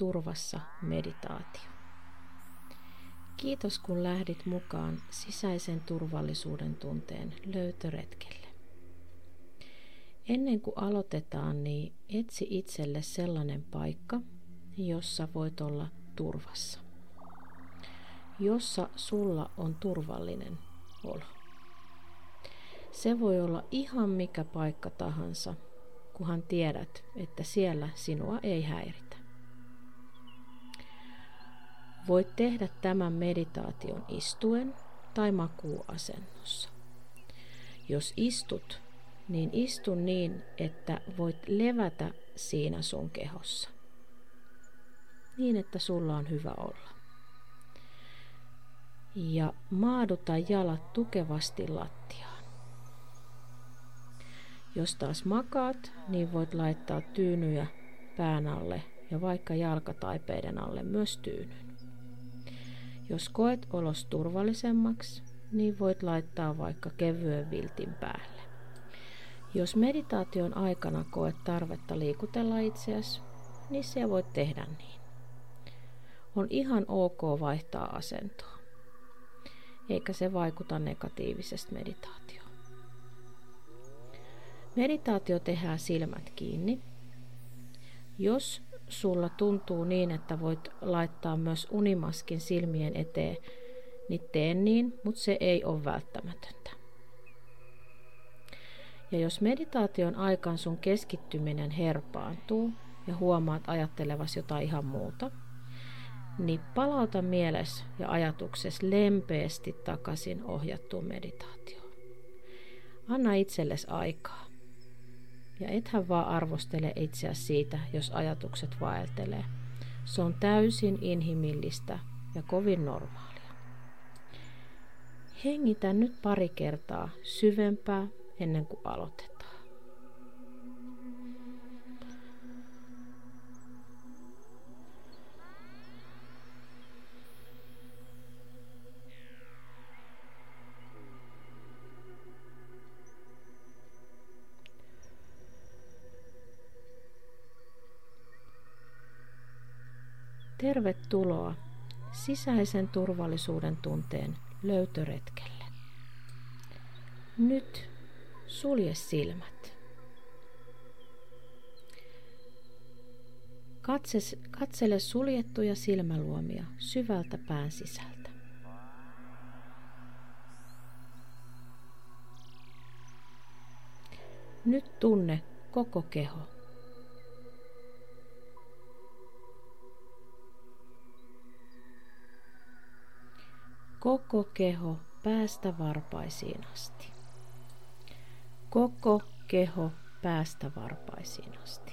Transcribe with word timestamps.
turvassa 0.00 0.60
meditaatio. 0.82 1.70
Kiitos 3.36 3.78
kun 3.78 4.02
lähdit 4.02 4.46
mukaan 4.46 5.02
sisäisen 5.10 5.80
turvallisuuden 5.80 6.74
tunteen 6.74 7.34
löytöretkelle. 7.54 8.46
Ennen 10.28 10.60
kuin 10.60 10.78
aloitetaan, 10.78 11.64
niin 11.64 11.92
etsi 12.08 12.46
itselle 12.50 13.02
sellainen 13.02 13.62
paikka, 13.70 14.20
jossa 14.76 15.28
voit 15.34 15.60
olla 15.60 15.88
turvassa. 16.16 16.80
Jossa 18.38 18.88
sulla 18.96 19.50
on 19.56 19.74
turvallinen 19.74 20.58
olo. 21.04 21.24
Se 22.92 23.20
voi 23.20 23.40
olla 23.40 23.64
ihan 23.70 24.10
mikä 24.10 24.44
paikka 24.44 24.90
tahansa, 24.90 25.54
kunhan 26.12 26.42
tiedät, 26.42 27.04
että 27.16 27.42
siellä 27.42 27.88
sinua 27.94 28.38
ei 28.42 28.62
häiritä. 28.62 29.19
Voit 32.08 32.36
tehdä 32.36 32.68
tämän 32.80 33.12
meditaation 33.12 34.04
istuen 34.08 34.74
tai 35.14 35.32
makuuasennossa. 35.32 36.68
Jos 37.88 38.12
istut, 38.16 38.80
niin 39.28 39.50
istu 39.52 39.94
niin, 39.94 40.42
että 40.58 41.00
voit 41.18 41.48
levätä 41.48 42.10
siinä 42.36 42.82
sun 42.82 43.10
kehossa. 43.10 43.70
Niin, 45.38 45.56
että 45.56 45.78
sulla 45.78 46.16
on 46.16 46.30
hyvä 46.30 46.54
olla. 46.56 46.90
Ja 49.14 49.52
maaduta 49.70 50.32
jalat 50.48 50.92
tukevasti 50.92 51.68
lattiaan. 51.68 52.44
Jos 54.74 54.94
taas 54.94 55.24
makaat, 55.24 55.92
niin 56.08 56.32
voit 56.32 56.54
laittaa 56.54 57.00
tyynyjä 57.00 57.66
pään 58.16 58.46
alle 58.46 58.82
ja 59.10 59.20
vaikka 59.20 59.54
jalkataipeiden 59.54 60.58
alle 60.58 60.82
myös 60.82 61.16
tyynyn. 61.16 61.69
Jos 63.10 63.28
koet 63.28 63.66
olos 63.72 64.04
turvallisemmaksi, 64.04 65.22
niin 65.52 65.78
voit 65.78 66.02
laittaa 66.02 66.58
vaikka 66.58 66.90
kevyen 66.96 67.50
viltin 67.50 67.94
päälle. 67.94 68.42
Jos 69.54 69.76
meditaation 69.76 70.56
aikana 70.56 71.04
koet 71.10 71.36
tarvetta 71.44 71.98
liikutella 71.98 72.58
itseäsi, 72.58 73.20
niin 73.70 73.84
se 73.84 74.08
voit 74.08 74.32
tehdä 74.32 74.66
niin. 74.78 75.00
On 76.36 76.46
ihan 76.50 76.84
ok 76.88 77.22
vaihtaa 77.22 77.96
asentoa, 77.96 78.58
eikä 79.88 80.12
se 80.12 80.32
vaikuta 80.32 80.78
negatiivisesti 80.78 81.74
meditaatioon. 81.74 82.50
Meditaatio 84.76 85.38
tehdään 85.38 85.78
silmät 85.78 86.30
kiinni. 86.36 86.82
Jos 88.18 88.62
sulla 88.90 89.28
tuntuu 89.28 89.84
niin, 89.84 90.10
että 90.10 90.40
voit 90.40 90.68
laittaa 90.80 91.36
myös 91.36 91.66
unimaskin 91.70 92.40
silmien 92.40 92.96
eteen, 92.96 93.36
niin 94.08 94.20
tee 94.32 94.54
niin, 94.54 95.00
mutta 95.04 95.20
se 95.20 95.36
ei 95.40 95.64
ole 95.64 95.84
välttämätöntä. 95.84 96.70
Ja 99.10 99.18
jos 99.18 99.40
meditaation 99.40 100.14
aikaan 100.14 100.58
sun 100.58 100.78
keskittyminen 100.78 101.70
herpaantuu 101.70 102.70
ja 103.06 103.16
huomaat 103.16 103.62
ajattelevasi 103.66 104.38
jotain 104.38 104.64
ihan 104.64 104.84
muuta, 104.84 105.30
niin 106.38 106.60
palauta 106.74 107.22
mieles 107.22 107.84
ja 107.98 108.10
ajatuksesi 108.10 108.90
lempeästi 108.90 109.72
takaisin 109.72 110.44
ohjattuun 110.44 111.04
meditaatioon. 111.04 111.90
Anna 113.08 113.34
itsellesi 113.34 113.86
aikaa. 113.90 114.49
Ja 115.60 115.68
ethän 115.68 116.08
vaan 116.08 116.26
arvostele 116.28 116.92
itseäsi 116.96 117.42
siitä, 117.42 117.78
jos 117.92 118.10
ajatukset 118.10 118.76
vaeltelee. 118.80 119.44
Se 120.04 120.22
on 120.22 120.34
täysin 120.40 120.98
inhimillistä 121.00 121.98
ja 122.34 122.42
kovin 122.42 122.84
normaalia. 122.84 123.50
Hengitä 125.44 125.92
nyt 125.92 126.22
pari 126.22 126.48
kertaa 126.48 127.10
syvempää 127.22 128.06
ennen 128.40 128.66
kuin 128.66 128.80
aloitetaan. 128.84 129.29
Tervetuloa 150.74 151.54
sisäisen 152.12 152.88
turvallisuuden 152.88 153.76
tunteen 153.76 154.36
löytöretkelle. 154.62 155.64
Nyt 157.38 157.90
sulje 158.46 158.94
silmät. 158.94 159.72
Katses, 163.80 164.36
katsele 164.50 164.98
suljettuja 164.98 165.74
silmäluomia 165.74 166.64
syvältä 166.78 167.38
pään 167.48 167.70
sisältä. 167.70 168.30
Nyt 174.64 174.98
tunne 175.00 175.42
koko 175.70 176.02
keho. 176.02 176.59
Koko 184.00 184.44
keho 184.44 184.96
päästä 185.24 185.78
varpaisiin 185.78 186.66
asti. 186.72 187.12
Koko 188.70 189.22
keho 189.46 189.92
päästä 190.22 190.70
varpaisiin 190.76 191.58
asti. 191.62 191.92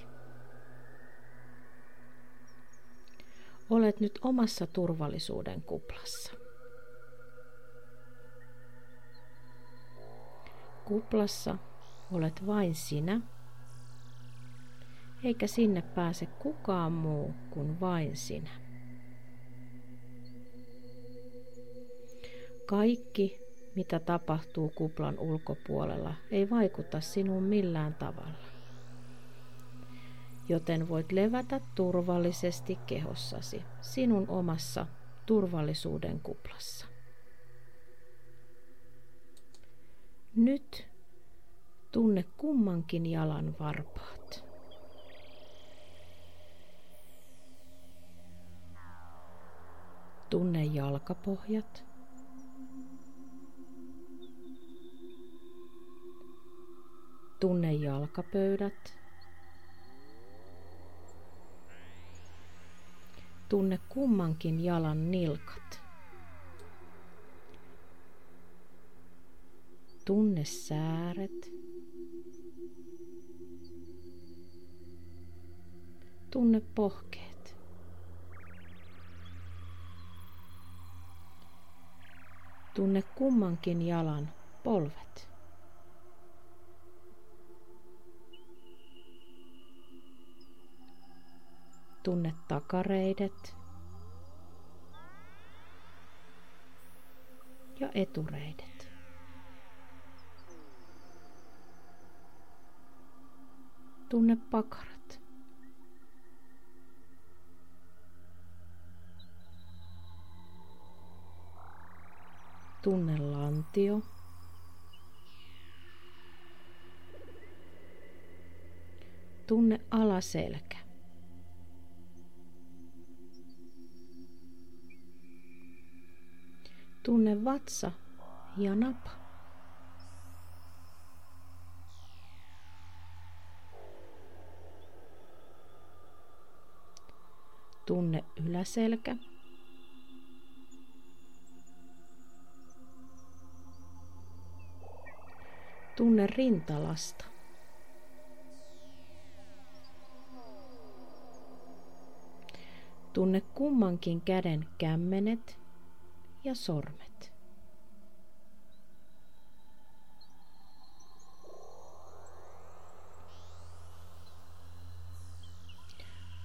Olet 3.69 3.99
nyt 3.99 4.19
omassa 4.21 4.67
turvallisuuden 4.67 5.61
kuplassa. 5.61 6.33
Kuplassa 10.85 11.57
olet 12.11 12.47
vain 12.47 12.75
sinä, 12.75 13.21
eikä 15.23 15.47
sinne 15.47 15.81
pääse 15.81 16.25
kukaan 16.25 16.91
muu 16.91 17.33
kuin 17.49 17.79
vain 17.79 18.17
sinä. 18.17 18.66
Kaikki, 22.67 23.39
mitä 23.75 23.99
tapahtuu 23.99 24.69
kuplan 24.69 25.19
ulkopuolella, 25.19 26.13
ei 26.31 26.49
vaikuta 26.49 27.01
sinuun 27.01 27.43
millään 27.43 27.93
tavalla. 27.93 28.47
Joten 30.49 30.89
voit 30.89 31.11
levätä 31.11 31.61
turvallisesti 31.75 32.75
kehossasi 32.87 33.63
sinun 33.81 34.29
omassa 34.29 34.87
turvallisuuden 35.25 36.19
kuplassa. 36.19 36.85
Nyt 40.35 40.87
tunne 41.91 42.25
kummankin 42.37 43.05
jalan 43.05 43.55
varpaat. 43.59 44.45
Tunne 50.29 50.65
jalkapohjat. 50.65 51.86
Tunne 57.39 57.73
jalkapöydät. 57.73 58.97
Tunne 63.49 63.79
kummankin 63.89 64.59
jalan 64.63 65.11
nilkat. 65.11 65.81
Tunne 70.05 70.45
sääret. 70.45 71.51
Tunne 76.31 76.61
pohkeet. 76.75 77.55
Tunne 82.73 83.01
kummankin 83.01 83.81
jalan 83.81 84.29
polvet. 84.63 85.36
Tunne 92.07 92.33
takareidet 92.47 93.55
ja 97.79 97.89
etureidet. 97.93 98.89
Tunne 104.09 104.37
pakarat. 104.51 105.19
Tunne 112.81 113.17
lantio. 113.17 114.01
Tunne 119.47 119.79
alaselkä. 119.91 120.86
Tunne 127.07 127.45
vatsa 127.45 127.91
ja 128.57 128.75
napa. 128.75 129.09
Tunne 137.85 138.23
yläselkä. 138.45 139.15
Tunne 145.95 146.27
rintalasta. 146.27 147.25
Tunne 153.13 153.41
kummankin 153.41 154.21
käden 154.21 154.67
kämmenet 154.77 155.66
ja 156.43 156.55
sormet. 156.55 157.33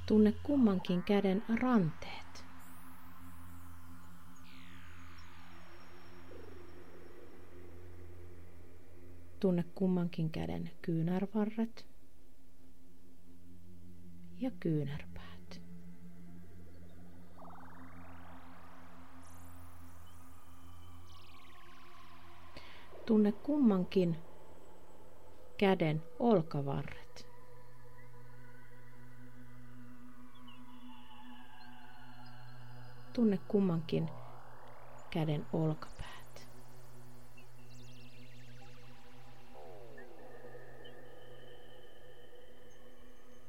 Tunne 0.07 0.33
kummankin 0.43 1.03
käden 1.03 1.43
ranteet. 1.61 2.45
Tunne 9.41 9.65
kummankin 9.75 10.31
käden 10.31 10.71
kyynärvarret 10.83 11.87
ja 14.37 14.51
kyynärpäät. 14.61 15.32
Tunne 23.07 23.33
kummankin 23.33 24.19
käden 25.59 26.03
olkavarret. 26.19 27.27
Tunne 33.13 33.39
kummankin 33.49 34.11
käden 35.11 35.47
olkapäät. 35.53 36.49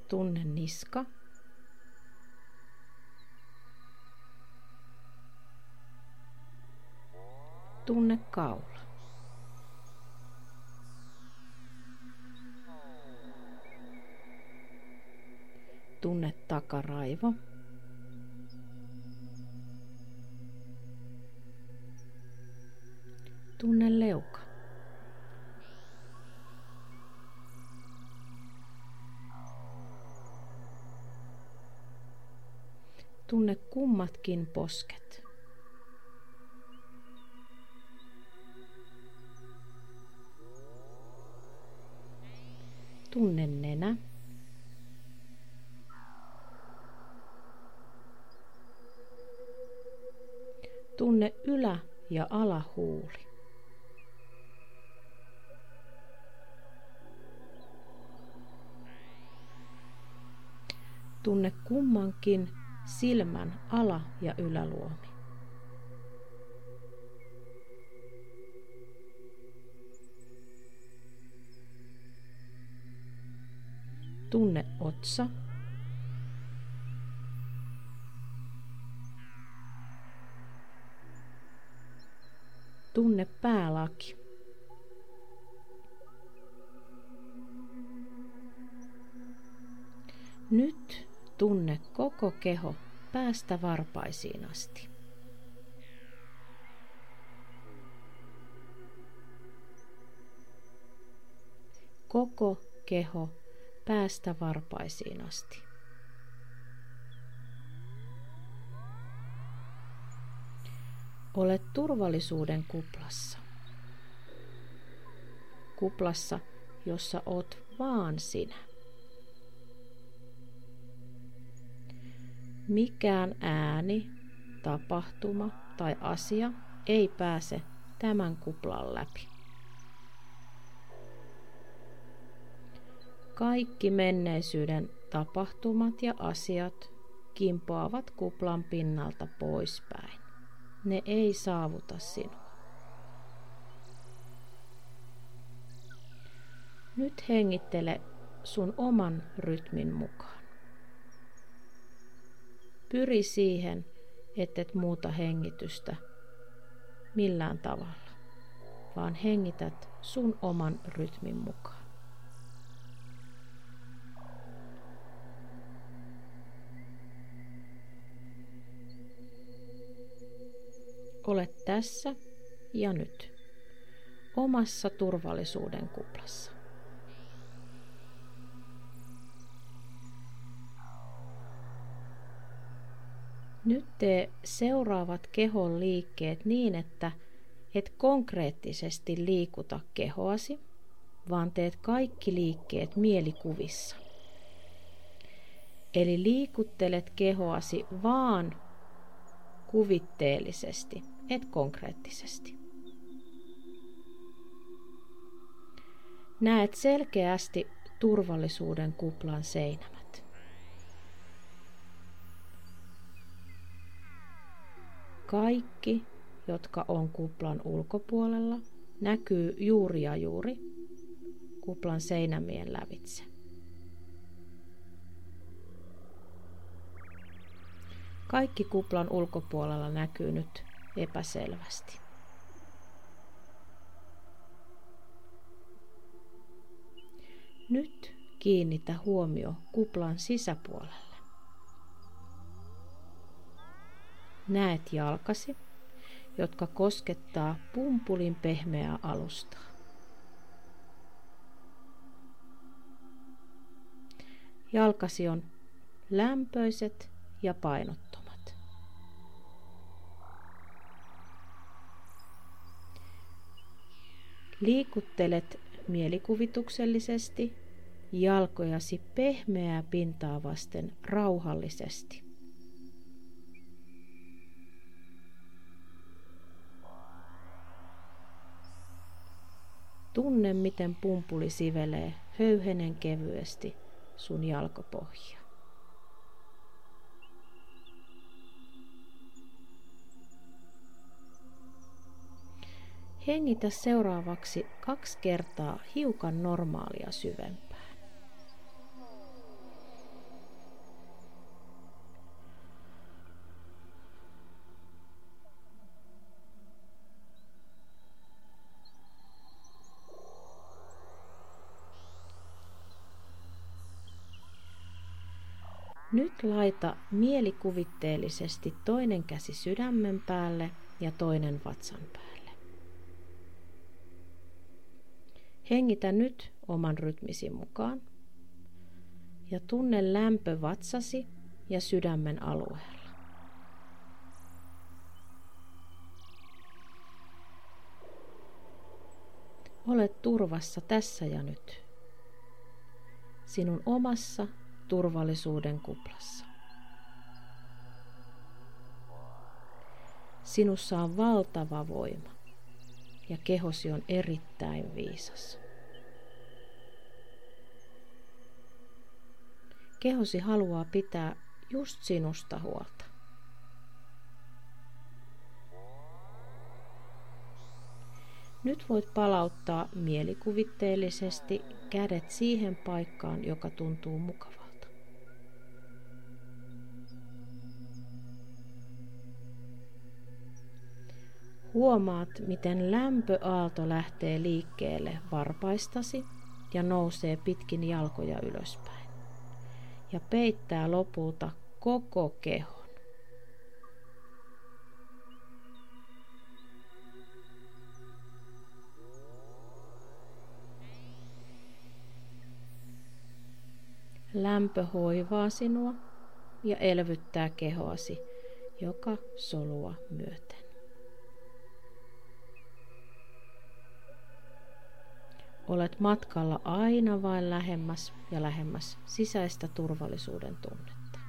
Tunne 0.08 0.44
niska. 0.44 1.06
Tunne 7.86 8.20
kaula. 8.32 8.73
Takaraivo. 16.54 17.34
Tunne 23.58 24.00
leuka. 24.00 24.40
Tunne 33.28 33.56
kummatkin 33.56 34.48
posket. 34.48 35.24
Tunne 43.12 43.48
nenä. 43.48 44.13
Tunne 50.98 51.34
ylä- 51.44 51.80
ja 52.10 52.28
alahuuli. 52.30 53.28
Tunne 61.24 61.52
kummankin 61.64 62.50
silmän 62.86 63.60
ala- 63.70 64.02
ja 64.22 64.36
yläluomi. 64.38 65.08
Tunne 74.30 74.66
otsa. 74.80 75.28
Tunne 82.94 83.26
päälaki. 83.26 84.18
Nyt 90.50 91.08
tunne 91.38 91.80
koko 91.94 92.32
keho 92.32 92.76
päästä 93.12 93.62
varpaisiin 93.62 94.46
asti. 94.46 94.90
Koko 102.08 102.62
keho 102.86 103.30
päästä 103.86 104.36
varpaisiin 104.40 105.22
asti. 105.22 105.63
Olet 111.34 111.62
turvallisuuden 111.74 112.66
kuplassa. 112.68 113.38
Kuplassa, 115.76 116.40
jossa 116.86 117.22
oot 117.26 117.58
vaan 117.80 118.20
sinä. 118.20 118.56
Mikään 122.68 123.36
ääni, 123.42 124.10
tapahtuma 124.64 125.50
tai 125.78 125.96
asia 126.02 126.52
ei 126.88 127.08
pääse 127.08 127.62
tämän 128.00 128.38
kuplan 128.38 128.94
läpi. 128.96 129.28
Kaikki 133.36 133.92
menneisyyden 133.92 134.90
tapahtumat 135.10 136.04
ja 136.04 136.14
asiat 136.20 136.92
kimpoavat 137.34 138.12
kuplan 138.12 138.64
pinnalta 138.64 139.28
poispäin. 139.40 140.23
Ne 140.86 141.02
ei 141.06 141.34
saavuta 141.34 142.00
sinua. 142.00 142.44
Nyt 146.96 147.30
hengittele 147.30 148.02
sun 148.44 148.74
oman 148.78 149.24
rytmin 149.38 149.94
mukaan. 149.94 150.44
Pyri 152.90 153.24
siihen, 153.24 153.86
ettet 154.38 154.74
muuta 154.74 155.10
hengitystä 155.10 155.96
millään 157.16 157.60
tavalla, 157.60 158.12
vaan 158.96 159.16
hengität 159.16 159.90
sun 160.02 160.40
oman 160.42 160.80
rytmin 160.88 161.38
mukaan. 161.38 161.83
Olet 171.28 171.66
tässä 171.66 172.16
ja 172.74 172.94
nyt, 172.94 173.32
omassa 174.36 174.90
turvallisuuden 174.90 175.90
kuplassa. 175.90 176.52
Nyt 183.66 183.86
tee 183.98 184.30
seuraavat 184.44 185.28
kehon 185.28 185.80
liikkeet 185.80 186.46
niin, 186.46 186.76
että 186.76 187.12
et 187.76 187.94
konkreettisesti 187.98 189.26
liikuta 189.26 189.80
kehoasi, 189.94 190.60
vaan 191.30 191.52
teet 191.52 191.76
kaikki 191.76 192.34
liikkeet 192.34 192.96
mielikuvissa. 192.96 193.96
Eli 195.94 196.24
liikuttelet 196.24 197.10
kehoasi 197.16 197.86
vaan 198.04 198.56
kuvitteellisesti, 199.68 201.13
et 201.30 201.46
konkreettisesti. 201.46 202.58
Näet 206.42 206.74
selkeästi 206.74 207.68
turvallisuuden 208.00 208.94
kuplan 208.94 209.44
seinämät. 209.44 210.24
Kaikki, 215.26 216.04
jotka 216.48 216.86
on 216.88 217.10
kuplan 217.10 217.62
ulkopuolella, 217.64 218.60
näkyy 219.02 219.56
juuri 219.58 220.02
ja 220.02 220.16
juuri 220.16 220.58
kuplan 221.62 222.02
seinämien 222.02 222.74
lävitse. 222.74 223.24
Kaikki 228.28 228.64
kuplan 228.64 229.10
ulkopuolella 229.10 229.90
näkyy 229.90 230.32
nyt 230.32 230.64
epäselvästi. 230.98 232.00
Nyt 237.70 238.14
kiinnitä 238.40 238.96
huomio 239.06 239.54
kuplan 239.72 240.20
sisäpuolelle. 240.20 241.16
Näet 244.48 244.94
jalkasi, 244.94 245.58
jotka 246.38 246.68
koskettaa 246.68 247.56
pumpulin 247.74 248.36
pehmeää 248.36 249.00
alustaa. 249.04 249.64
Jalkasi 254.74 255.28
on 255.28 255.44
lämpöiset 256.10 257.10
ja 257.42 257.54
painottomat. 257.54 258.13
Liikuttelet 264.66 265.60
mielikuvituksellisesti 265.88 267.54
jalkojasi 268.12 269.02
pehmeää 269.16 269.84
pintaa 269.90 270.44
vasten 270.44 270.94
rauhallisesti. 271.10 272.24
Tunne, 280.14 280.54
miten 280.54 280.96
pumpuli 280.96 281.50
sivelee 281.50 282.14
höyhenen 282.40 282.96
kevyesti 282.96 283.76
sun 284.18 284.44
jalkopohjaa. 284.44 285.43
Hengitä 293.28 293.70
seuraavaksi 293.70 294.66
kaksi 294.82 295.18
kertaa 295.22 295.80
hiukan 295.96 296.44
normaalia 296.44 297.12
syvempää. 297.12 297.84
Nyt 316.12 316.44
laita 316.44 316.96
mielikuvitteellisesti 317.12 318.74
toinen 318.86 319.24
käsi 319.24 319.54
sydämen 319.54 320.22
päälle 320.26 320.72
ja 321.00 321.12
toinen 321.12 321.62
vatsan 321.66 322.00
päälle. 322.14 322.33
Hengitä 325.74 326.12
nyt 326.12 326.54
oman 326.68 326.98
rytmisi 326.98 327.50
mukaan 327.50 328.02
ja 329.52 329.60
tunne 329.60 330.14
lämpö 330.14 330.62
vatsasi 330.62 331.28
ja 331.70 331.82
sydämen 331.82 332.44
alueella. 332.44 333.10
Olet 339.88 340.22
turvassa 340.22 340.82
tässä 340.82 341.26
ja 341.26 341.44
nyt. 341.44 341.84
Sinun 343.46 343.84
omassa 343.86 344.48
turvallisuuden 344.88 345.80
kuplassa. 345.80 346.46
Sinussa 350.44 351.00
on 351.00 351.18
valtava 351.18 351.88
voima 351.88 352.30
ja 353.30 353.38
kehosi 353.44 353.92
on 353.92 354.04
erittäin 354.08 354.96
viisas. 354.96 355.63
Kehosi 360.04 360.40
haluaa 360.40 360.86
pitää 360.92 361.36
just 361.70 362.04
sinusta 362.04 362.60
huolta. 362.60 363.06
Nyt 368.64 368.86
voit 368.90 369.14
palauttaa 369.14 369.90
mielikuvitteellisesti 369.96 371.62
kädet 371.90 372.32
siihen 372.32 372.76
paikkaan, 372.76 373.46
joka 373.46 373.70
tuntuu 373.70 374.20
mukavalta. 374.20 374.88
Huomaat, 381.74 382.30
miten 382.48 382.92
lämpöaalto 382.92 383.90
lähtee 383.90 384.42
liikkeelle 384.42 385.20
varpaistasi 385.32 386.26
ja 386.74 386.84
nousee 386.84 387.38
pitkin 387.38 387.84
jalkoja 387.84 388.40
ylöspäin 388.42 389.03
ja 390.14 390.20
peittää 390.30 390.92
lopulta 390.92 391.52
koko 391.80 392.38
kehon. 392.42 392.84
Lämpö 404.34 404.86
hoivaa 404.94 405.50
sinua 405.50 405.94
ja 406.64 406.78
elvyttää 406.78 407.50
kehoasi 407.50 408.18
joka 408.82 409.18
solua 409.36 409.96
myöten. 410.10 410.63
Olet 415.68 416.00
matkalla 416.00 416.62
aina 416.64 417.22
vain 417.22 417.50
lähemmäs 417.50 418.14
ja 418.32 418.42
lähemmäs 418.42 418.98
sisäistä 419.06 419.68
turvallisuuden 419.68 420.58
tunnetta. 420.58 421.20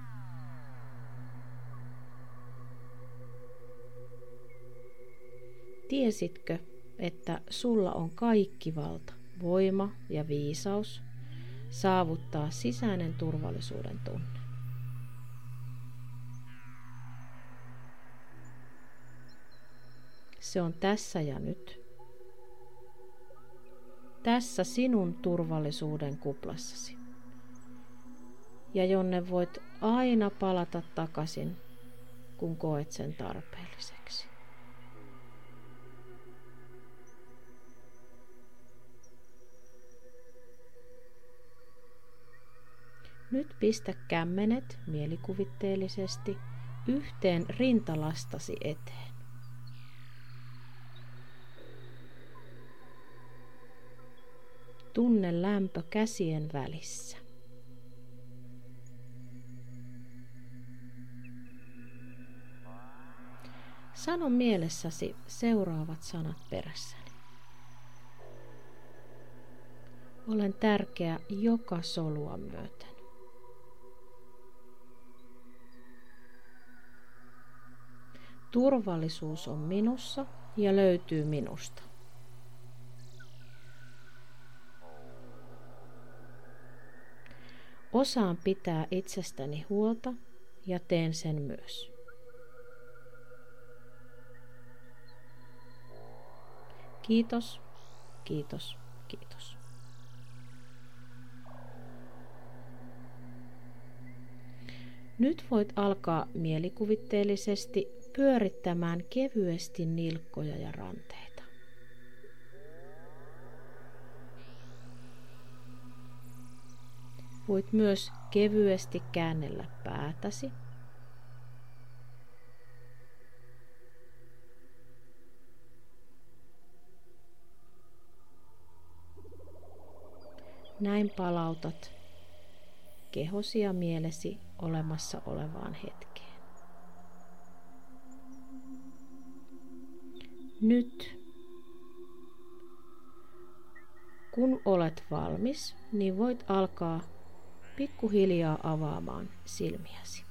Tiesitkö, 5.88 6.58
että 6.98 7.40
sulla 7.50 7.92
on 7.92 8.10
kaikki 8.10 8.74
valta, 8.74 9.12
voima 9.42 9.92
ja 10.08 10.28
viisaus 10.28 11.02
saavuttaa 11.70 12.50
sisäinen 12.50 13.14
turvallisuuden 13.14 14.00
tunne? 14.04 14.40
Se 20.40 20.62
on 20.62 20.72
tässä 20.72 21.20
ja 21.20 21.38
nyt 21.38 21.83
tässä 24.24 24.64
sinun 24.64 25.14
turvallisuuden 25.14 26.18
kuplassasi. 26.18 26.96
Ja 28.74 28.84
jonne 28.84 29.28
voit 29.30 29.58
aina 29.80 30.30
palata 30.30 30.82
takaisin, 30.94 31.56
kun 32.36 32.56
koet 32.56 32.92
sen 32.92 33.14
tarpeelliseksi. 33.14 34.26
Nyt 43.30 43.56
pistä 43.60 43.94
kämmenet 44.08 44.78
mielikuvitteellisesti 44.86 46.38
yhteen 46.88 47.46
rintalastasi 47.58 48.56
eteen. 48.60 49.13
Tunne 54.94 55.42
lämpö 55.42 55.82
käsien 55.90 56.50
välissä. 56.52 57.16
Sano 63.94 64.30
mielessäsi 64.30 65.16
seuraavat 65.26 66.02
sanat 66.02 66.36
perässäni. 66.50 67.10
Olen 70.28 70.54
tärkeä 70.54 71.18
joka 71.28 71.82
solua 71.82 72.36
myöten. 72.36 72.94
Turvallisuus 78.50 79.48
on 79.48 79.58
minussa 79.58 80.26
ja 80.56 80.76
löytyy 80.76 81.24
minusta. 81.24 81.93
Osaan 87.94 88.38
pitää 88.44 88.86
itsestäni 88.90 89.66
huolta 89.68 90.12
ja 90.66 90.78
teen 90.78 91.14
sen 91.14 91.42
myös. 91.42 91.92
Kiitos, 97.02 97.60
kiitos, 98.24 98.76
kiitos. 99.08 99.56
Nyt 105.18 105.44
voit 105.50 105.72
alkaa 105.76 106.26
mielikuvitteellisesti 106.34 107.88
pyörittämään 108.16 109.04
kevyesti 109.10 109.86
nilkkoja 109.86 110.56
ja 110.56 110.72
ranteita. 110.72 111.33
Voit 117.48 117.72
myös 117.72 118.12
kevyesti 118.30 119.02
käännellä 119.12 119.64
päätäsi. 119.84 120.50
Näin 130.80 131.10
palautat 131.10 131.92
kehosi 133.12 133.60
ja 133.60 133.72
mielesi 133.72 134.38
olemassa 134.62 135.22
olevaan 135.26 135.74
hetkeen. 135.74 136.34
Nyt, 140.60 141.18
kun 144.34 144.60
olet 144.64 145.04
valmis, 145.10 145.76
niin 145.92 146.18
voit 146.18 146.44
alkaa 146.48 147.00
pikkuhiljaa 147.76 148.58
avaamaan 148.62 149.28
silmiäsi 149.44 150.24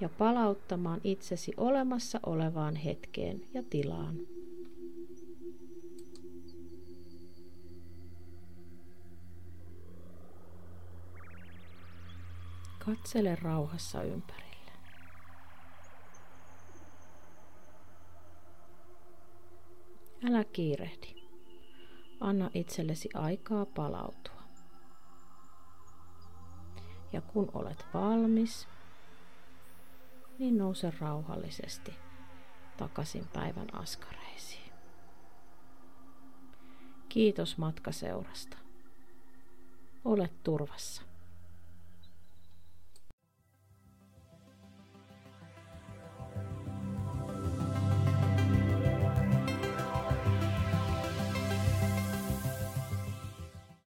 ja 0.00 0.08
palauttamaan 0.08 1.00
itsesi 1.04 1.52
olemassa 1.56 2.20
olevaan 2.26 2.76
hetkeen 2.76 3.42
ja 3.54 3.62
tilaan. 3.70 4.16
Katsele 12.86 13.34
rauhassa 13.42 14.02
ympärille. 14.02 14.72
Älä 20.28 20.44
kiirehdi. 20.44 21.14
Anna 22.20 22.50
itsellesi 22.54 23.08
aikaa 23.14 23.66
palautua. 23.66 24.33
Ja 27.14 27.20
kun 27.20 27.50
olet 27.54 27.86
valmis, 27.94 28.68
niin 30.38 30.58
nouse 30.58 30.92
rauhallisesti 31.00 31.94
takaisin 32.76 33.28
päivän 33.32 33.74
askareisiin. 33.74 34.72
Kiitos 37.08 37.58
matkaseurasta. 37.58 38.56
Olet 40.04 40.42
turvassa. 40.42 41.02